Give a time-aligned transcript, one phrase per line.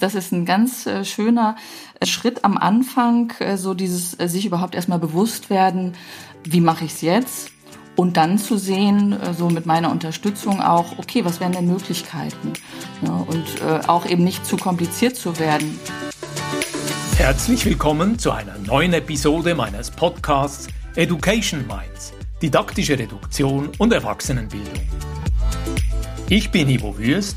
[0.00, 1.56] Das ist ein ganz äh, schöner
[2.00, 5.94] äh, Schritt am Anfang, äh, so dieses sich überhaupt erstmal bewusst werden,
[6.44, 7.50] wie mache ich es jetzt?
[7.96, 12.52] Und dann zu sehen, so mit meiner Unterstützung auch, okay, was wären denn Möglichkeiten?
[13.00, 15.80] und auch eben nicht zu kompliziert zu werden.
[17.16, 24.88] Herzlich willkommen zu einer neuen Episode meines Podcasts Education Minds, didaktische Reduktion und Erwachsenenbildung.
[26.28, 27.36] Ich bin Ivo Würst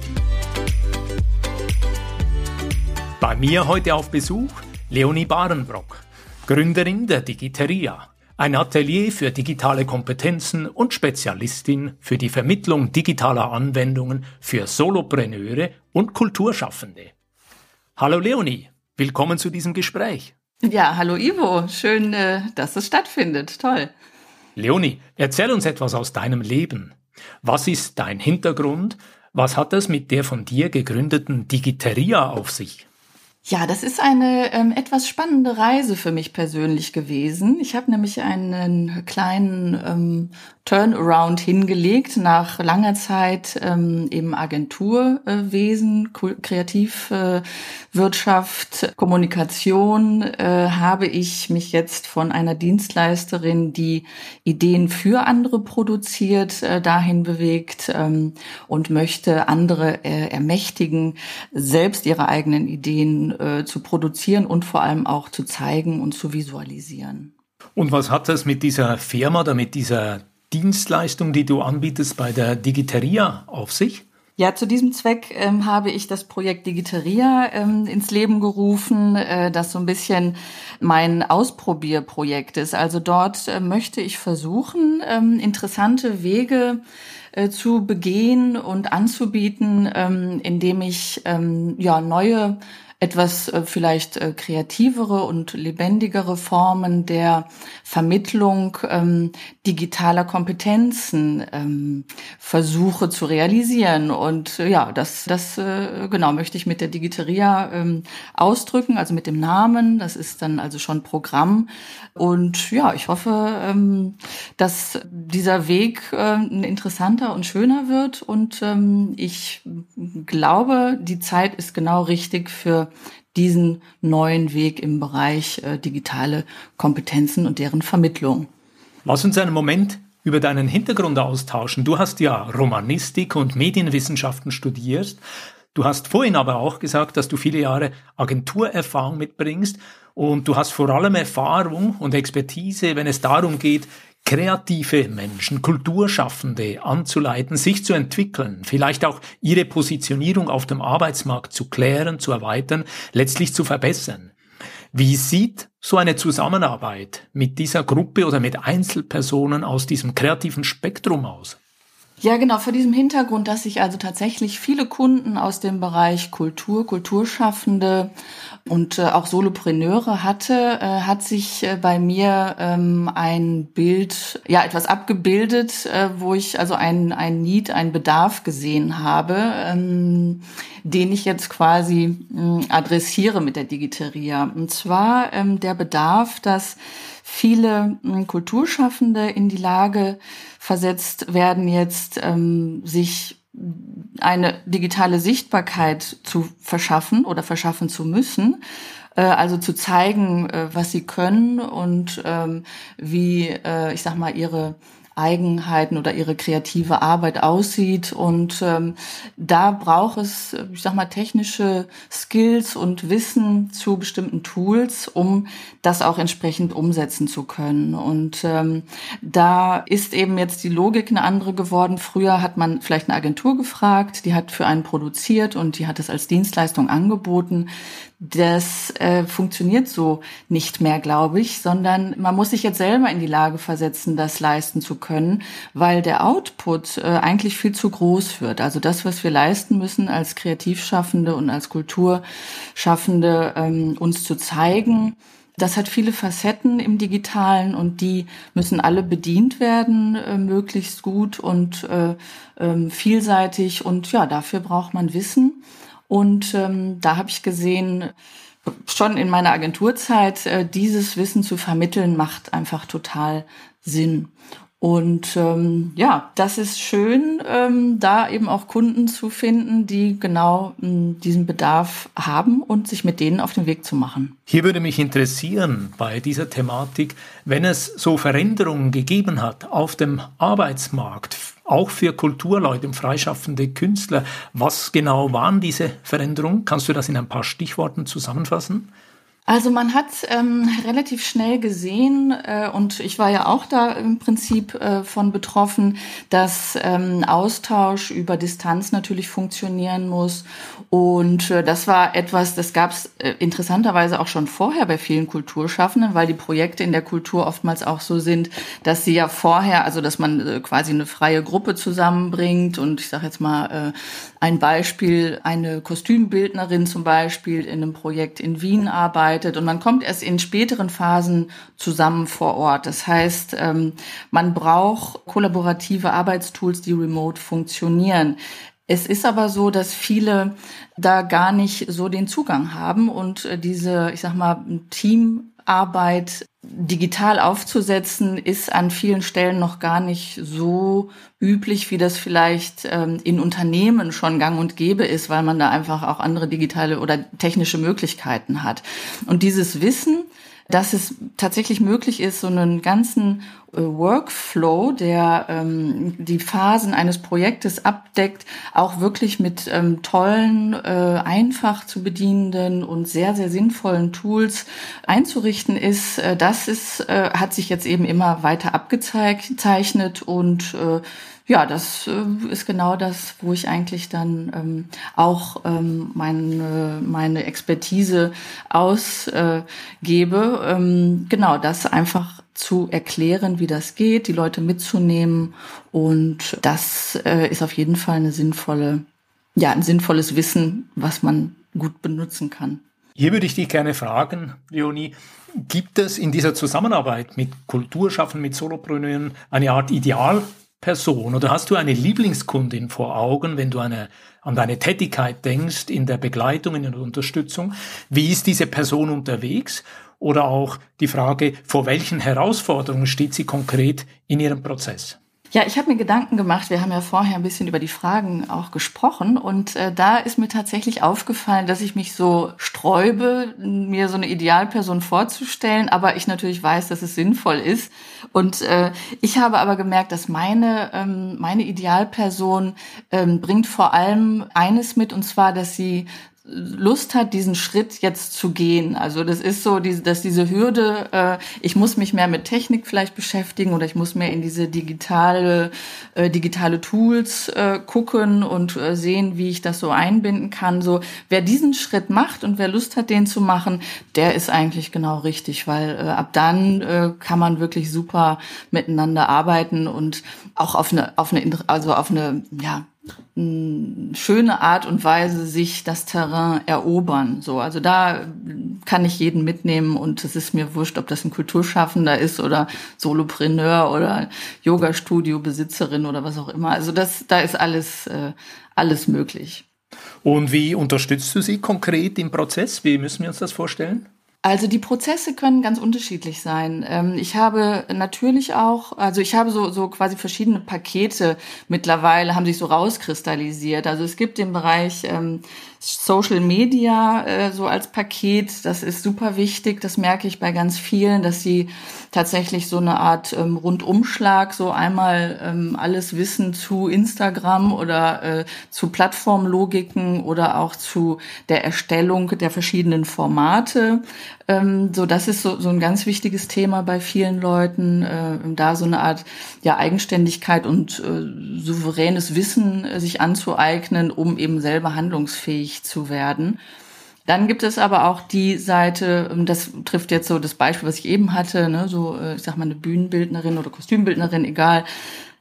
[3.31, 4.51] Bei mir heute auf Besuch
[4.89, 6.01] Leonie Barenbrock,
[6.47, 14.25] Gründerin der Digiteria, ein Atelier für digitale Kompetenzen und Spezialistin für die Vermittlung digitaler Anwendungen
[14.41, 17.11] für Solopreneure und Kulturschaffende.
[17.95, 20.35] Hallo Leonie, willkommen zu diesem Gespräch.
[20.61, 23.61] Ja, hallo Ivo, schön, äh, dass es stattfindet.
[23.61, 23.91] Toll.
[24.55, 26.93] Leonie, erzähl uns etwas aus deinem Leben.
[27.41, 28.97] Was ist dein Hintergrund?
[29.31, 32.87] Was hat es mit der von dir gegründeten Digiteria auf sich?
[33.43, 37.57] Ja, das ist eine ähm, etwas spannende Reise für mich persönlich gewesen.
[37.59, 40.29] Ich habe nämlich einen kleinen ähm,
[40.63, 51.71] Turnaround hingelegt nach langer Zeit ähm, im Agenturwesen, Kreativwirtschaft, äh, Kommunikation, äh, habe ich mich
[51.71, 54.03] jetzt von einer Dienstleisterin, die
[54.43, 58.35] Ideen für andere produziert, äh, dahin bewegt ähm,
[58.67, 61.15] und möchte andere äh, ermächtigen,
[61.51, 66.33] selbst ihre eigenen Ideen äh, zu produzieren und vor allem auch zu zeigen und zu
[66.33, 67.35] visualisieren.
[67.75, 70.21] Und was hat das mit dieser Firma oder mit dieser
[70.53, 74.05] Dienstleistung, die du anbietest bei der Digiteria auf sich?
[74.37, 79.51] Ja, zu diesem Zweck ähm, habe ich das Projekt Digiteria ähm, ins Leben gerufen, äh,
[79.51, 80.35] das so ein bisschen
[80.79, 82.73] mein Ausprobierprojekt ist.
[82.73, 86.79] Also dort äh, möchte ich versuchen, ähm, interessante Wege
[87.33, 92.57] äh, zu begehen und anzubieten, ähm, indem ich ähm, ja neue
[93.01, 97.47] etwas äh, vielleicht äh, kreativere und lebendigere Formen der
[97.83, 99.31] Vermittlung ähm,
[99.65, 102.05] digitaler Kompetenzen ähm,
[102.37, 104.11] versuche zu realisieren.
[104.11, 108.03] Und äh, ja, das, das äh, genau möchte ich mit der Digiteria ähm,
[108.35, 109.97] ausdrücken, also mit dem Namen.
[109.97, 111.69] Das ist dann also schon Programm.
[112.13, 114.15] Und ja, ich hoffe, ähm,
[114.57, 118.21] dass dieser Weg äh, ein interessanter und schöner wird.
[118.21, 119.63] Und ähm, ich
[120.27, 122.90] glaube, die Zeit ist genau richtig für
[123.37, 126.45] diesen neuen Weg im Bereich äh, digitale
[126.77, 128.47] Kompetenzen und deren Vermittlung.
[129.05, 131.83] Lass uns einen Moment über deinen Hintergrund austauschen.
[131.83, 135.15] Du hast ja Romanistik und Medienwissenschaften studiert.
[135.73, 139.77] Du hast vorhin aber auch gesagt, dass du viele Jahre Agenturerfahrung mitbringst
[140.13, 143.87] und du hast vor allem Erfahrung und Expertise, wenn es darum geht,
[144.25, 151.69] kreative Menschen, Kulturschaffende anzuleiten, sich zu entwickeln, vielleicht auch ihre Positionierung auf dem Arbeitsmarkt zu
[151.69, 154.31] klären, zu erweitern, letztlich zu verbessern.
[154.93, 161.25] Wie sieht so eine Zusammenarbeit mit dieser Gruppe oder mit Einzelpersonen aus diesem kreativen Spektrum
[161.25, 161.60] aus?
[162.23, 166.85] Ja, genau, vor diesem Hintergrund, dass ich also tatsächlich viele Kunden aus dem Bereich Kultur,
[166.85, 168.11] Kulturschaffende
[168.69, 174.63] und äh, auch Solopreneure hatte, äh, hat sich äh, bei mir ähm, ein Bild, ja,
[174.63, 180.41] etwas abgebildet, wo ich also ein, ein Need, einen Bedarf gesehen habe, ähm,
[180.83, 184.43] den ich jetzt quasi äh, adressiere mit der Digiteria.
[184.43, 186.77] Und zwar ähm, der Bedarf, dass
[187.23, 190.19] viele äh, Kulturschaffende in die Lage
[190.59, 193.37] versetzt werden, jetzt ähm, sich
[194.19, 198.63] eine digitale Sichtbarkeit zu verschaffen oder verschaffen zu müssen.
[199.15, 202.63] Äh, also zu zeigen, äh, was sie können und ähm,
[202.97, 204.75] wie, äh, ich sag mal, ihre
[205.21, 208.11] Eigenheiten oder ihre kreative Arbeit aussieht.
[208.11, 208.95] Und ähm,
[209.37, 215.47] da braucht es, ich sag mal, technische Skills und Wissen zu bestimmten Tools, um
[215.81, 217.93] das auch entsprechend umsetzen zu können.
[217.93, 218.83] Und ähm,
[219.21, 221.97] da ist eben jetzt die Logik eine andere geworden.
[221.97, 225.99] Früher hat man vielleicht eine Agentur gefragt, die hat für einen produziert und die hat
[225.99, 227.67] es als Dienstleistung angeboten
[228.23, 233.19] das äh, funktioniert so nicht mehr, glaube ich, sondern man muss sich jetzt selber in
[233.19, 235.41] die Lage versetzen, das leisten zu können,
[235.73, 238.61] weil der Output äh, eigentlich viel zu groß wird.
[238.61, 245.15] Also das, was wir leisten müssen als Kreativschaffende und als Kulturschaffende, ähm, uns zu zeigen,
[245.57, 251.39] Das hat viele Facetten im Digitalen und die müssen alle bedient werden, äh, möglichst gut
[251.39, 252.15] und äh,
[252.55, 253.85] äh, vielseitig.
[253.85, 255.63] Und ja, dafür braucht man Wissen.
[256.11, 258.09] Und ähm, da habe ich gesehen,
[258.85, 263.45] schon in meiner Agenturzeit, äh, dieses Wissen zu vermitteln, macht einfach total
[263.79, 264.27] Sinn.
[264.79, 270.73] Und ähm, ja, das ist schön, ähm, da eben auch Kunden zu finden, die genau
[270.81, 274.35] ähm, diesen Bedarf haben und sich mit denen auf den Weg zu machen.
[274.43, 277.15] Hier würde mich interessieren bei dieser Thematik,
[277.45, 281.37] wenn es so Veränderungen gegeben hat auf dem Arbeitsmarkt,
[281.71, 284.25] auch für Kulturleute und freischaffende Künstler.
[284.53, 286.65] Was genau waren diese Veränderungen?
[286.65, 288.89] Kannst du das in ein paar Stichworten zusammenfassen?
[289.47, 294.19] Also man hat ähm, relativ schnell gesehen, äh, und ich war ja auch da im
[294.19, 295.97] Prinzip äh, von betroffen,
[296.29, 300.45] dass ähm, Austausch über Distanz natürlich funktionieren muss.
[300.91, 305.25] Und äh, das war etwas, das gab es äh, interessanterweise auch schon vorher bei vielen
[305.25, 308.51] Kulturschaffenden, weil die Projekte in der Kultur oftmals auch so sind,
[308.83, 312.77] dass sie ja vorher, also dass man äh, quasi eine freie Gruppe zusammenbringt.
[312.77, 318.39] Und ich sage jetzt mal äh, ein Beispiel, eine Kostümbildnerin zum Beispiel in einem Projekt
[318.39, 322.87] in Wien arbeitet und man kommt erst in späteren Phasen zusammen vor Ort.
[322.87, 323.93] Das heißt, ähm,
[324.31, 328.37] man braucht kollaborative Arbeitstools, die remote funktionieren.
[328.91, 330.53] Es ist aber so, dass viele
[330.97, 337.39] da gar nicht so den Zugang haben und äh, diese, ich sag mal, Teamarbeit digital
[337.39, 341.09] aufzusetzen, ist an vielen Stellen noch gar nicht so
[341.39, 345.69] üblich, wie das vielleicht ähm, in Unternehmen schon gang und gäbe ist, weil man da
[345.69, 348.83] einfach auch andere digitale oder technische Möglichkeiten hat.
[349.25, 350.25] Und dieses Wissen,
[350.69, 353.43] dass es tatsächlich möglich ist, so einen ganzen
[353.73, 361.85] Workflow, der ähm, die Phasen eines Projektes abdeckt, auch wirklich mit ähm, tollen, äh, einfach
[361.85, 364.65] zu bedienenden und sehr, sehr sinnvollen Tools
[365.07, 371.01] einzurichten ist, äh, das ist, äh, hat sich jetzt eben immer weiter abgezeichnet und äh,
[371.47, 374.85] ja, das äh, ist genau das, wo ich eigentlich dann ähm,
[375.15, 378.31] auch ähm, meine, meine Expertise
[378.69, 379.51] ausgebe.
[380.03, 385.55] Äh, ähm, genau, das einfach zu erklären, wie das geht, die Leute mitzunehmen.
[385.91, 389.03] Und das äh, ist auf jeden Fall eine sinnvolle,
[389.55, 392.79] ja, ein sinnvolles Wissen, was man gut benutzen kann.
[393.15, 395.15] Hier würde ich dich gerne fragen, Leonie,
[395.67, 400.43] gibt es in dieser Zusammenarbeit mit Kulturschaffen, mit Solopreneuren eine Art Ideal
[400.79, 404.09] Person oder hast du eine Lieblingskundin vor Augen, wenn du eine,
[404.41, 407.73] an deine Tätigkeit denkst in der Begleitung, in der Unterstützung?
[408.09, 409.83] Wie ist diese Person unterwegs?
[410.21, 415.17] Oder auch die Frage, vor welchen Herausforderungen steht sie konkret in ihrem Prozess?
[415.53, 416.69] Ja, ich habe mir Gedanken gemacht.
[416.69, 420.37] Wir haben ja vorher ein bisschen über die Fragen auch gesprochen und äh, da ist
[420.37, 426.27] mir tatsächlich aufgefallen, dass ich mich so sträube, mir so eine Idealperson vorzustellen, aber ich
[426.27, 427.91] natürlich weiß, dass es sinnvoll ist.
[428.31, 432.75] Und äh, ich habe aber gemerkt, dass meine ähm, meine Idealperson
[433.09, 436.05] ähm, bringt vor allem eines mit und zwar, dass sie
[436.53, 438.95] Lust hat, diesen Schritt jetzt zu gehen.
[438.95, 443.15] Also das ist so, dass diese Hürde, äh, ich muss mich mehr mit Technik vielleicht
[443.15, 445.71] beschäftigen oder ich muss mehr in diese digitale,
[446.15, 450.81] äh, digitale Tools äh, gucken und sehen, wie ich das so einbinden kann.
[450.81, 450.99] So,
[451.29, 453.81] wer diesen Schritt macht und wer Lust hat, den zu machen,
[454.15, 458.39] der ist eigentlich genau richtig, weil ab dann kann man wirklich super
[458.71, 460.23] miteinander arbeiten und
[460.55, 462.85] auch auf eine, auf eine, also auf eine, ja,
[463.35, 467.41] schöne Art und Weise sich das Terrain erobern.
[467.41, 468.27] So, also da
[468.85, 472.67] kann ich jeden mitnehmen und es ist mir wurscht, ob das ein Kulturschaffender ist oder
[472.97, 474.29] Solopreneur oder
[474.63, 476.69] Yoga-Studio-Besitzerin oder was auch immer.
[476.69, 478.33] Also das, da ist alles, äh,
[478.75, 479.65] alles möglich.
[480.23, 482.83] Und wie unterstützt du sie konkret im Prozess?
[482.83, 484.07] Wie müssen wir uns das vorstellen?
[484.43, 486.83] Also die Prozesse können ganz unterschiedlich sein.
[486.87, 492.45] Ähm, ich habe natürlich auch, also ich habe so, so quasi verschiedene Pakete mittlerweile, haben
[492.47, 493.85] sich so rauskristallisiert.
[493.85, 495.41] Also es gibt den Bereich ähm,
[495.83, 499.81] Social Media äh, so als Paket, das ist super wichtig.
[499.81, 501.69] Das merke ich bei ganz vielen, dass sie
[502.11, 508.45] tatsächlich so eine Art ähm, Rundumschlag, so einmal ähm, alles Wissen zu Instagram oder äh,
[508.69, 511.17] zu Plattformlogiken oder auch zu
[511.49, 514.03] der Erstellung der verschiedenen Formate.
[514.51, 518.75] Ähm, so, das ist so, so ein ganz wichtiges Thema bei vielen Leuten, äh, da
[518.75, 519.23] so eine Art
[519.61, 526.59] ja Eigenständigkeit und äh, souveränes Wissen äh, sich anzueignen, um eben selber handlungsfähig zu werden.
[527.25, 530.99] Dann gibt es aber auch die Seite, ähm, das trifft jetzt so das Beispiel, was
[530.99, 534.83] ich eben hatte, ne, so, äh, ich sag mal, eine Bühnenbildnerin oder Kostümbildnerin, egal,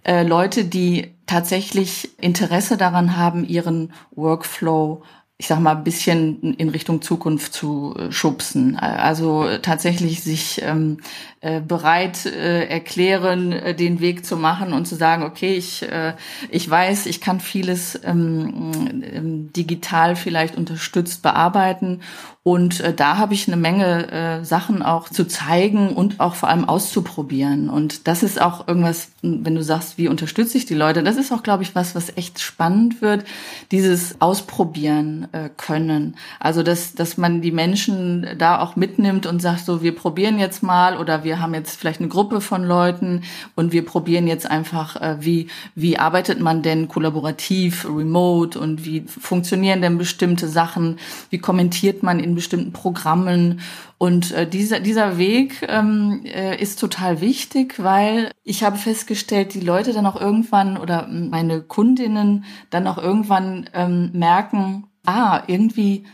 [0.05, 5.03] äh, Leute, die tatsächlich Interesse daran haben, ihren Workflow
[5.41, 8.77] ich sag mal, ein bisschen in Richtung Zukunft zu äh, schubsen.
[8.77, 10.99] Also tatsächlich sich ähm,
[11.41, 16.13] äh, bereit äh, erklären, äh, den Weg zu machen und zu sagen, okay, ich, äh,
[16.51, 22.03] ich weiß, ich kann vieles ähm, ähm, digital vielleicht unterstützt bearbeiten
[22.43, 26.49] und äh, da habe ich eine Menge äh, Sachen auch zu zeigen und auch vor
[26.49, 27.69] allem auszuprobieren.
[27.69, 31.33] Und das ist auch irgendwas, wenn du sagst, wie unterstütze ich die Leute, das ist
[31.33, 33.25] auch, glaube ich, was, was echt spannend wird,
[33.73, 36.17] dieses Ausprobieren äh, können.
[36.39, 40.63] Also, dass, dass man die Menschen da auch mitnimmt und sagt, so, wir probieren jetzt
[40.63, 43.21] mal oder wir haben jetzt vielleicht eine Gruppe von Leuten
[43.55, 49.03] und wir probieren jetzt einfach, äh, wie, wie arbeitet man denn kollaborativ, remote und wie
[49.03, 53.61] funktionieren denn bestimmte Sachen, wie kommentiert man in in bestimmten Programmen.
[53.99, 59.61] Und äh, dieser, dieser Weg ähm, äh, ist total wichtig, weil ich habe festgestellt, die
[59.61, 66.05] Leute dann auch irgendwann oder meine Kundinnen dann auch irgendwann ähm, merken, ah, irgendwie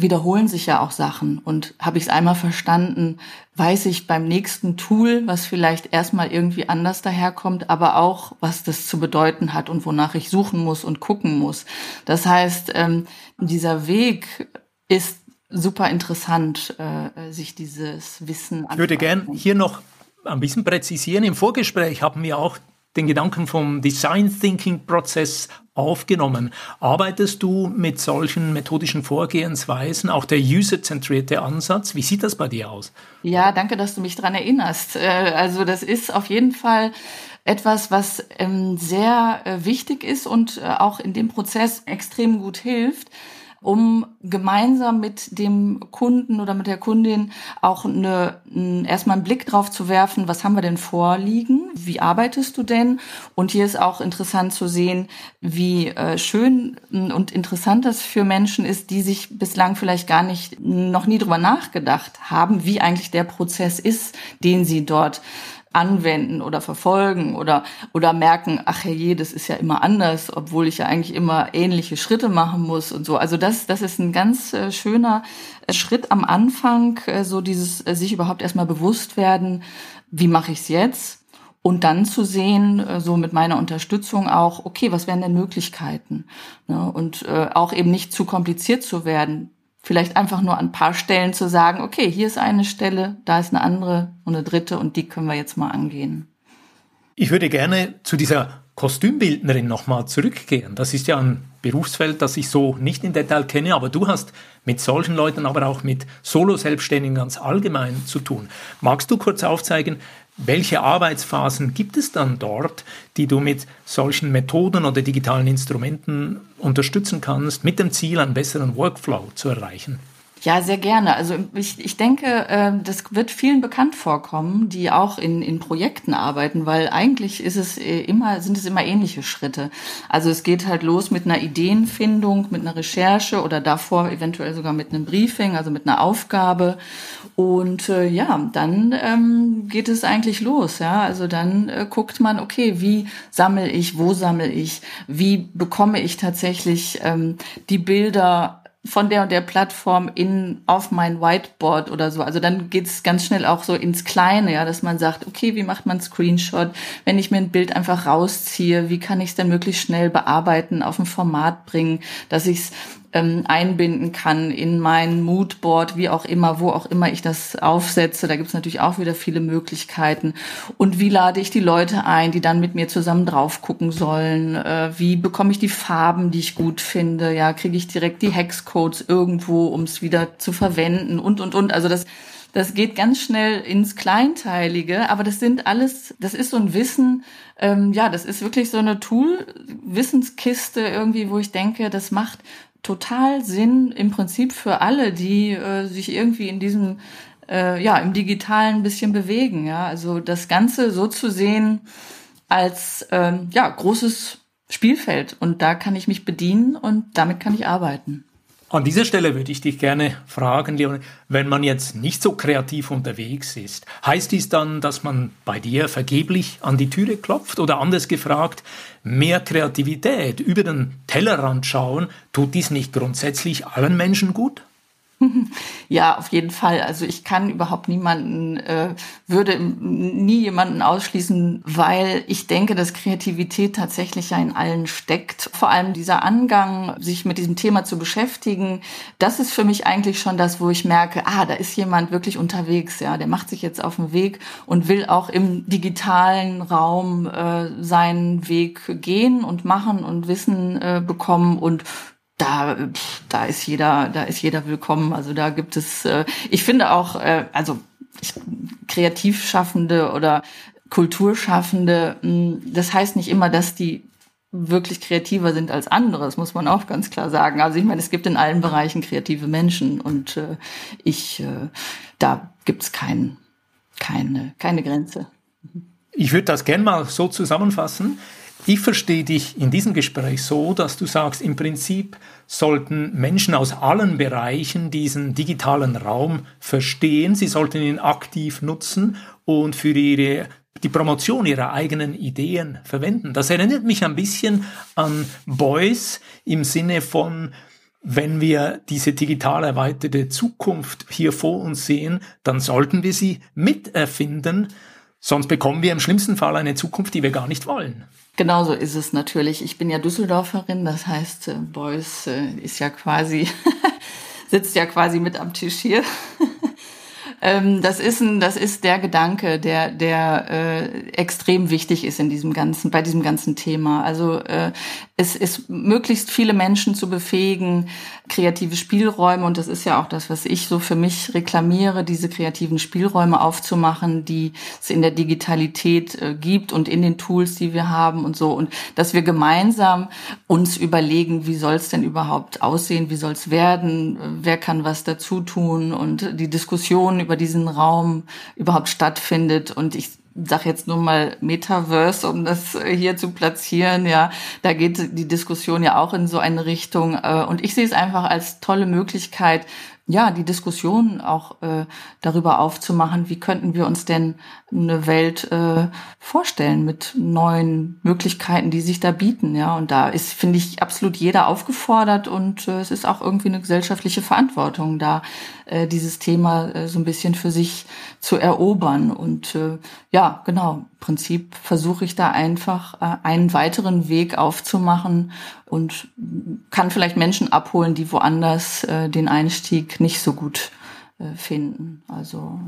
[0.00, 1.38] wiederholen sich ja auch Sachen.
[1.38, 3.18] Und habe ich es einmal verstanden,
[3.56, 8.86] weiß ich beim nächsten Tool, was vielleicht erstmal irgendwie anders daherkommt, aber auch, was das
[8.86, 11.66] zu bedeuten hat und wonach ich suchen muss und gucken muss.
[12.04, 13.06] Das heißt, ähm,
[13.38, 14.48] dieser Weg
[14.88, 15.18] ist
[15.50, 19.80] super interessant, äh, sich dieses Wissen Ich würde gern hier noch
[20.24, 21.24] ein bisschen präzisieren.
[21.24, 22.58] Im Vorgespräch haben wir auch
[22.96, 26.52] den Gedanken vom Design Thinking Prozess aufgenommen.
[26.80, 31.94] Arbeitest du mit solchen methodischen Vorgehensweisen, auch der user-zentrierte Ansatz?
[31.94, 32.92] Wie sieht das bei dir aus?
[33.22, 34.96] Ja, danke, dass du mich daran erinnerst.
[34.96, 36.92] Äh, also das ist auf jeden Fall
[37.44, 43.08] etwas, was ähm, sehr äh, wichtig ist und auch in dem Prozess extrem gut hilft
[43.60, 48.40] um gemeinsam mit dem Kunden oder mit der Kundin auch eine,
[48.86, 53.00] erstmal einen Blick drauf zu werfen, was haben wir denn vorliegen, wie arbeitest du denn?
[53.34, 55.08] Und hier ist auch interessant zu sehen,
[55.40, 60.60] wie äh, schön und interessant das für Menschen ist, die sich bislang vielleicht gar nicht,
[60.60, 65.20] noch nie drüber nachgedacht haben, wie eigentlich der Prozess ist, den sie dort
[65.72, 70.78] anwenden oder verfolgen oder, oder merken, ach je, das ist ja immer anders, obwohl ich
[70.78, 73.16] ja eigentlich immer ähnliche Schritte machen muss und so.
[73.16, 75.22] Also das, das ist ein ganz äh, schöner
[75.66, 79.62] äh, Schritt am Anfang, äh, so dieses sich überhaupt erstmal bewusst werden,
[80.10, 81.24] wie mache ich es jetzt?
[81.60, 86.24] Und dann zu sehen, so mit meiner Unterstützung auch, okay, was wären denn Möglichkeiten?
[86.66, 86.90] Ne?
[86.90, 89.50] Und auch eben nicht zu kompliziert zu werden
[89.82, 93.38] vielleicht einfach nur an ein paar Stellen zu sagen, okay, hier ist eine Stelle, da
[93.38, 96.28] ist eine andere und eine dritte und die können wir jetzt mal angehen.
[97.14, 100.76] Ich würde gerne zu dieser Kostümbildnerin nochmal zurückkehren.
[100.76, 104.32] Das ist ja ein Berufsfeld, das ich so nicht im Detail kenne, aber du hast
[104.64, 108.48] mit solchen Leuten, aber auch mit Solo-Selbstständigen ganz allgemein zu tun.
[108.80, 109.96] Magst du kurz aufzeigen,
[110.38, 112.84] welche Arbeitsphasen gibt es dann dort,
[113.16, 118.76] die du mit solchen Methoden oder digitalen Instrumenten unterstützen kannst, mit dem Ziel, einen besseren
[118.76, 119.98] Workflow zu erreichen?
[120.42, 121.16] Ja, sehr gerne.
[121.16, 126.14] Also ich, ich denke, ähm, das wird vielen bekannt vorkommen, die auch in, in Projekten
[126.14, 129.70] arbeiten, weil eigentlich ist es äh, immer, sind es immer ähnliche Schritte.
[130.08, 134.72] Also es geht halt los mit einer Ideenfindung, mit einer Recherche oder davor eventuell sogar
[134.72, 136.78] mit einem Briefing, also mit einer Aufgabe.
[137.34, 140.78] Und äh, ja, dann ähm, geht es eigentlich los.
[140.78, 146.00] Ja, also dann äh, guckt man, okay, wie sammle ich, wo sammle ich, wie bekomme
[146.00, 147.38] ich tatsächlich ähm,
[147.70, 152.22] die Bilder von der und der Plattform in auf mein Whiteboard oder so.
[152.22, 155.54] Also dann geht es ganz schnell auch so ins Kleine, ja, dass man sagt, okay,
[155.56, 156.70] wie macht man Screenshot,
[157.04, 160.82] wenn ich mir ein Bild einfach rausziehe, wie kann ich es dann möglichst schnell bearbeiten,
[160.82, 162.70] auf ein Format bringen, dass ich es
[163.18, 168.28] ähm, einbinden kann in mein Moodboard, wie auch immer, wo auch immer ich das aufsetze.
[168.28, 170.34] Da gibt es natürlich auch wieder viele Möglichkeiten.
[170.76, 174.54] Und wie lade ich die Leute ein, die dann mit mir zusammen drauf gucken sollen?
[174.54, 177.34] Äh, wie bekomme ich die Farben, die ich gut finde?
[177.34, 181.72] Ja, kriege ich direkt die Hexcodes irgendwo, um es wieder zu verwenden und und und.
[181.72, 182.06] Also das
[182.52, 187.24] das geht ganz schnell ins Kleinteilige, aber das sind alles, das ist so ein Wissen,
[187.58, 192.38] ähm, ja, das ist wirklich so eine Tool-Wissenskiste irgendwie, wo ich denke, das macht
[192.82, 197.00] total Sinn im Prinzip für alle, die äh, sich irgendwie in diesem
[197.48, 199.66] äh, ja im digitalen ein bisschen bewegen.
[199.66, 201.80] Ja, also das Ganze so zu sehen
[202.48, 204.38] als ähm, ja großes
[204.70, 208.24] Spielfeld und da kann ich mich bedienen und damit kann ich arbeiten.
[208.70, 212.90] An dieser Stelle würde ich dich gerne fragen, Leon, wenn man jetzt nicht so kreativ
[212.90, 217.78] unterwegs ist, heißt dies dann, dass man bei dir vergeblich an die Türe klopft oder
[217.80, 218.62] anders gefragt,
[219.02, 224.62] mehr Kreativität über den Tellerrand schauen, tut dies nicht grundsätzlich allen Menschen gut?
[225.90, 226.82] Ja, auf jeden Fall.
[226.82, 228.94] Also ich kann überhaupt niemanden, äh,
[229.26, 235.50] würde nie jemanden ausschließen, weil ich denke, dass Kreativität tatsächlich ja in allen steckt.
[235.54, 238.82] Vor allem dieser Angang, sich mit diesem Thema zu beschäftigen,
[239.18, 242.36] das ist für mich eigentlich schon das, wo ich merke, ah, da ist jemand wirklich
[242.36, 247.26] unterwegs, ja, der macht sich jetzt auf den Weg und will auch im digitalen Raum
[247.26, 251.84] äh, seinen Weg gehen und machen und Wissen äh, bekommen und
[252.38, 252.76] da,
[253.28, 255.12] da ist jeder, da ist jeder willkommen.
[255.12, 257.78] Also da gibt es, äh, ich finde auch, äh, also
[258.86, 260.42] Kreativschaffende oder
[260.88, 264.04] Kulturschaffende, hm, das heißt nicht immer, dass die
[264.50, 266.24] wirklich kreativer sind als andere.
[266.24, 267.60] Das muss man auch ganz klar sagen.
[267.60, 270.56] Also ich meine, es gibt in allen Bereichen kreative Menschen und äh,
[271.04, 271.68] ich, äh,
[272.18, 273.36] da gibt's kein,
[273.98, 275.26] keine, keine Grenze.
[276.12, 278.18] Ich würde das gerne mal so zusammenfassen.
[278.66, 283.72] Ich verstehe dich in diesem Gespräch so, dass du sagst, im Prinzip sollten Menschen aus
[283.72, 290.48] allen Bereichen diesen digitalen Raum verstehen, sie sollten ihn aktiv nutzen und für ihre
[290.82, 293.32] die Promotion ihrer eigenen Ideen verwenden.
[293.32, 297.52] Das erinnert mich ein bisschen an Beuys im Sinne von,
[298.02, 304.68] wenn wir diese digital erweiterte Zukunft hier vor uns sehen, dann sollten wir sie miterfinden,
[305.20, 308.04] sonst bekommen wir im schlimmsten Fall eine Zukunft, die wir gar nicht wollen.
[308.36, 309.64] Genauso ist es natürlich.
[309.64, 313.48] Ich bin ja Düsseldorferin, das heißt, äh, Beuys äh, ist ja quasi,
[314.48, 316.04] sitzt ja quasi mit am Tisch hier.
[317.42, 322.30] ähm, das ist ein, das ist der Gedanke, der, der äh, extrem wichtig ist in
[322.30, 324.04] diesem ganzen, bei diesem ganzen Thema.
[324.04, 324.70] Also äh,
[325.20, 327.88] es ist möglichst viele Menschen zu befähigen,
[328.28, 332.28] kreative Spielräume, und das ist ja auch das, was ich so für mich reklamiere, diese
[332.28, 337.74] kreativen Spielräume aufzumachen, die es in der Digitalität äh, gibt und in den Tools, die
[337.74, 338.52] wir haben und so.
[338.52, 340.06] Und dass wir gemeinsam
[340.46, 345.02] uns überlegen, wie soll es denn überhaupt aussehen, wie soll es werden, wer kann was
[345.02, 348.22] dazu tun und die Diskussion über diesen Raum
[348.54, 349.72] überhaupt stattfindet.
[349.72, 354.06] Und ich sag jetzt nur mal Metaverse, um das hier zu platzieren.
[354.06, 354.30] Ja,
[354.62, 357.14] da geht die Diskussion ja auch in so eine Richtung.
[357.14, 359.66] Äh, und ich sehe es einfach als tolle Möglichkeit,
[360.10, 361.84] ja, die Diskussion auch äh,
[362.22, 364.36] darüber aufzumachen, wie könnten wir uns denn
[364.72, 365.88] eine Welt äh,
[366.18, 369.54] vorstellen mit neuen Möglichkeiten, die sich da bieten.
[369.54, 373.48] Ja, und da ist, finde ich, absolut jeder aufgefordert und äh, es ist auch irgendwie
[373.48, 375.20] eine gesellschaftliche Verantwortung, da
[375.66, 377.84] äh, dieses Thema äh, so ein bisschen für sich
[378.18, 379.10] zu erobern.
[379.10, 379.76] Und äh,
[380.10, 385.32] ja, genau, Prinzip versuche ich da einfach äh, einen weiteren Weg aufzumachen
[385.66, 386.08] und
[386.70, 390.70] kann vielleicht Menschen abholen, die woanders äh, den Einstieg nicht so gut
[391.18, 392.02] äh, finden.
[392.08, 392.58] Also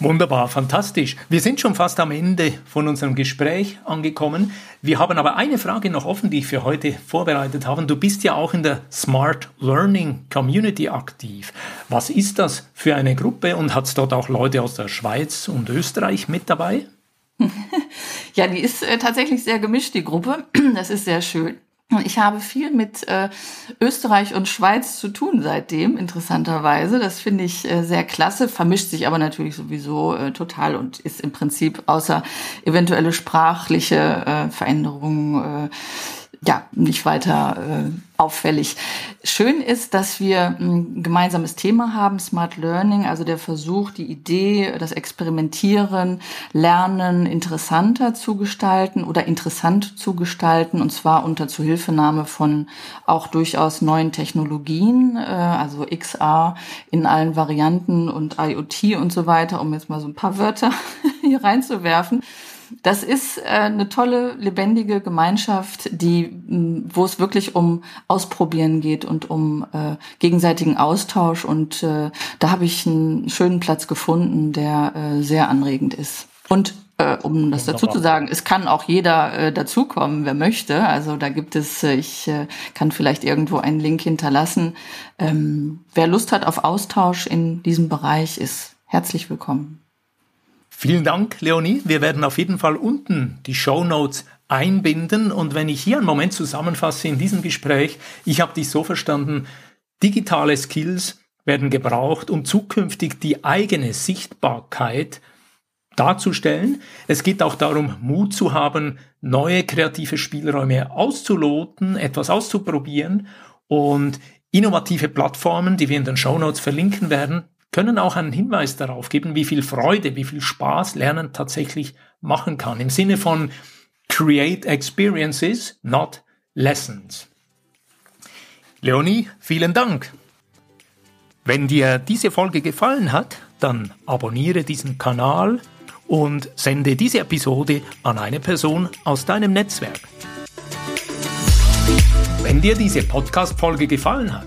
[0.00, 1.16] Wunderbar, fantastisch.
[1.28, 4.50] Wir sind schon fast am Ende von unserem Gespräch angekommen.
[4.80, 7.84] Wir haben aber eine Frage noch offen, die ich für heute vorbereitet habe.
[7.84, 11.52] Du bist ja auch in der Smart Learning Community aktiv.
[11.90, 15.48] Was ist das für eine Gruppe und hat es dort auch Leute aus der Schweiz
[15.48, 16.86] und Österreich mit dabei?
[18.34, 20.44] ja, die ist äh, tatsächlich sehr gemischt, die Gruppe.
[20.74, 21.56] Das ist sehr schön.
[22.04, 23.28] Ich habe viel mit äh,
[23.80, 27.00] Österreich und Schweiz zu tun seitdem, interessanterweise.
[27.00, 31.20] Das finde ich äh, sehr klasse, vermischt sich aber natürlich sowieso äh, total und ist
[31.20, 32.22] im Prinzip außer
[32.64, 35.68] eventuelle sprachliche äh, Veränderungen äh,
[36.46, 38.76] ja, nicht weiter äh, auffällig.
[39.22, 44.72] Schön ist, dass wir ein gemeinsames Thema haben, Smart Learning, also der Versuch, die Idee,
[44.78, 46.22] das Experimentieren,
[46.54, 52.68] Lernen interessanter zu gestalten oder interessant zu gestalten, und zwar unter Zuhilfenahme von
[53.04, 56.54] auch durchaus neuen Technologien, äh, also XR
[56.90, 60.70] in allen Varianten und IoT und so weiter, um jetzt mal so ein paar Wörter
[61.20, 62.22] hier reinzuwerfen.
[62.82, 66.30] Das ist äh, eine tolle, lebendige Gemeinschaft, die,
[66.92, 71.44] wo es wirklich um Ausprobieren geht und um äh, gegenseitigen Austausch.
[71.44, 76.28] Und äh, da habe ich einen schönen Platz gefunden, der äh, sehr anregend ist.
[76.48, 80.86] Und äh, um das dazu zu sagen, es kann auch jeder äh, dazukommen, wer möchte.
[80.86, 84.74] Also da gibt es, äh, ich äh, kann vielleicht irgendwo einen Link hinterlassen.
[85.18, 89.79] Ähm, wer Lust hat auf Austausch in diesem Bereich, ist herzlich willkommen.
[90.82, 91.82] Vielen Dank, Leonie.
[91.84, 95.30] Wir werden auf jeden Fall unten die Show Notes einbinden.
[95.30, 99.46] Und wenn ich hier einen Moment zusammenfasse in diesem Gespräch, ich habe dich so verstanden,
[100.02, 105.20] digitale Skills werden gebraucht, um zukünftig die eigene Sichtbarkeit
[105.96, 106.80] darzustellen.
[107.08, 113.26] Es geht auch darum, Mut zu haben, neue kreative Spielräume auszuloten, etwas auszuprobieren
[113.68, 114.18] und
[114.50, 119.08] innovative Plattformen, die wir in den Show Notes verlinken werden, können auch einen Hinweis darauf
[119.08, 122.80] geben, wie viel Freude, wie viel Spaß Lernen tatsächlich machen kann.
[122.80, 123.50] Im Sinne von
[124.08, 126.22] Create Experiences, not
[126.54, 127.28] Lessons.
[128.80, 130.12] Leonie, vielen Dank.
[131.44, 135.60] Wenn dir diese Folge gefallen hat, dann abonniere diesen Kanal
[136.06, 140.00] und sende diese Episode an eine Person aus deinem Netzwerk.
[142.42, 144.46] Wenn dir diese Podcast-Folge gefallen hat,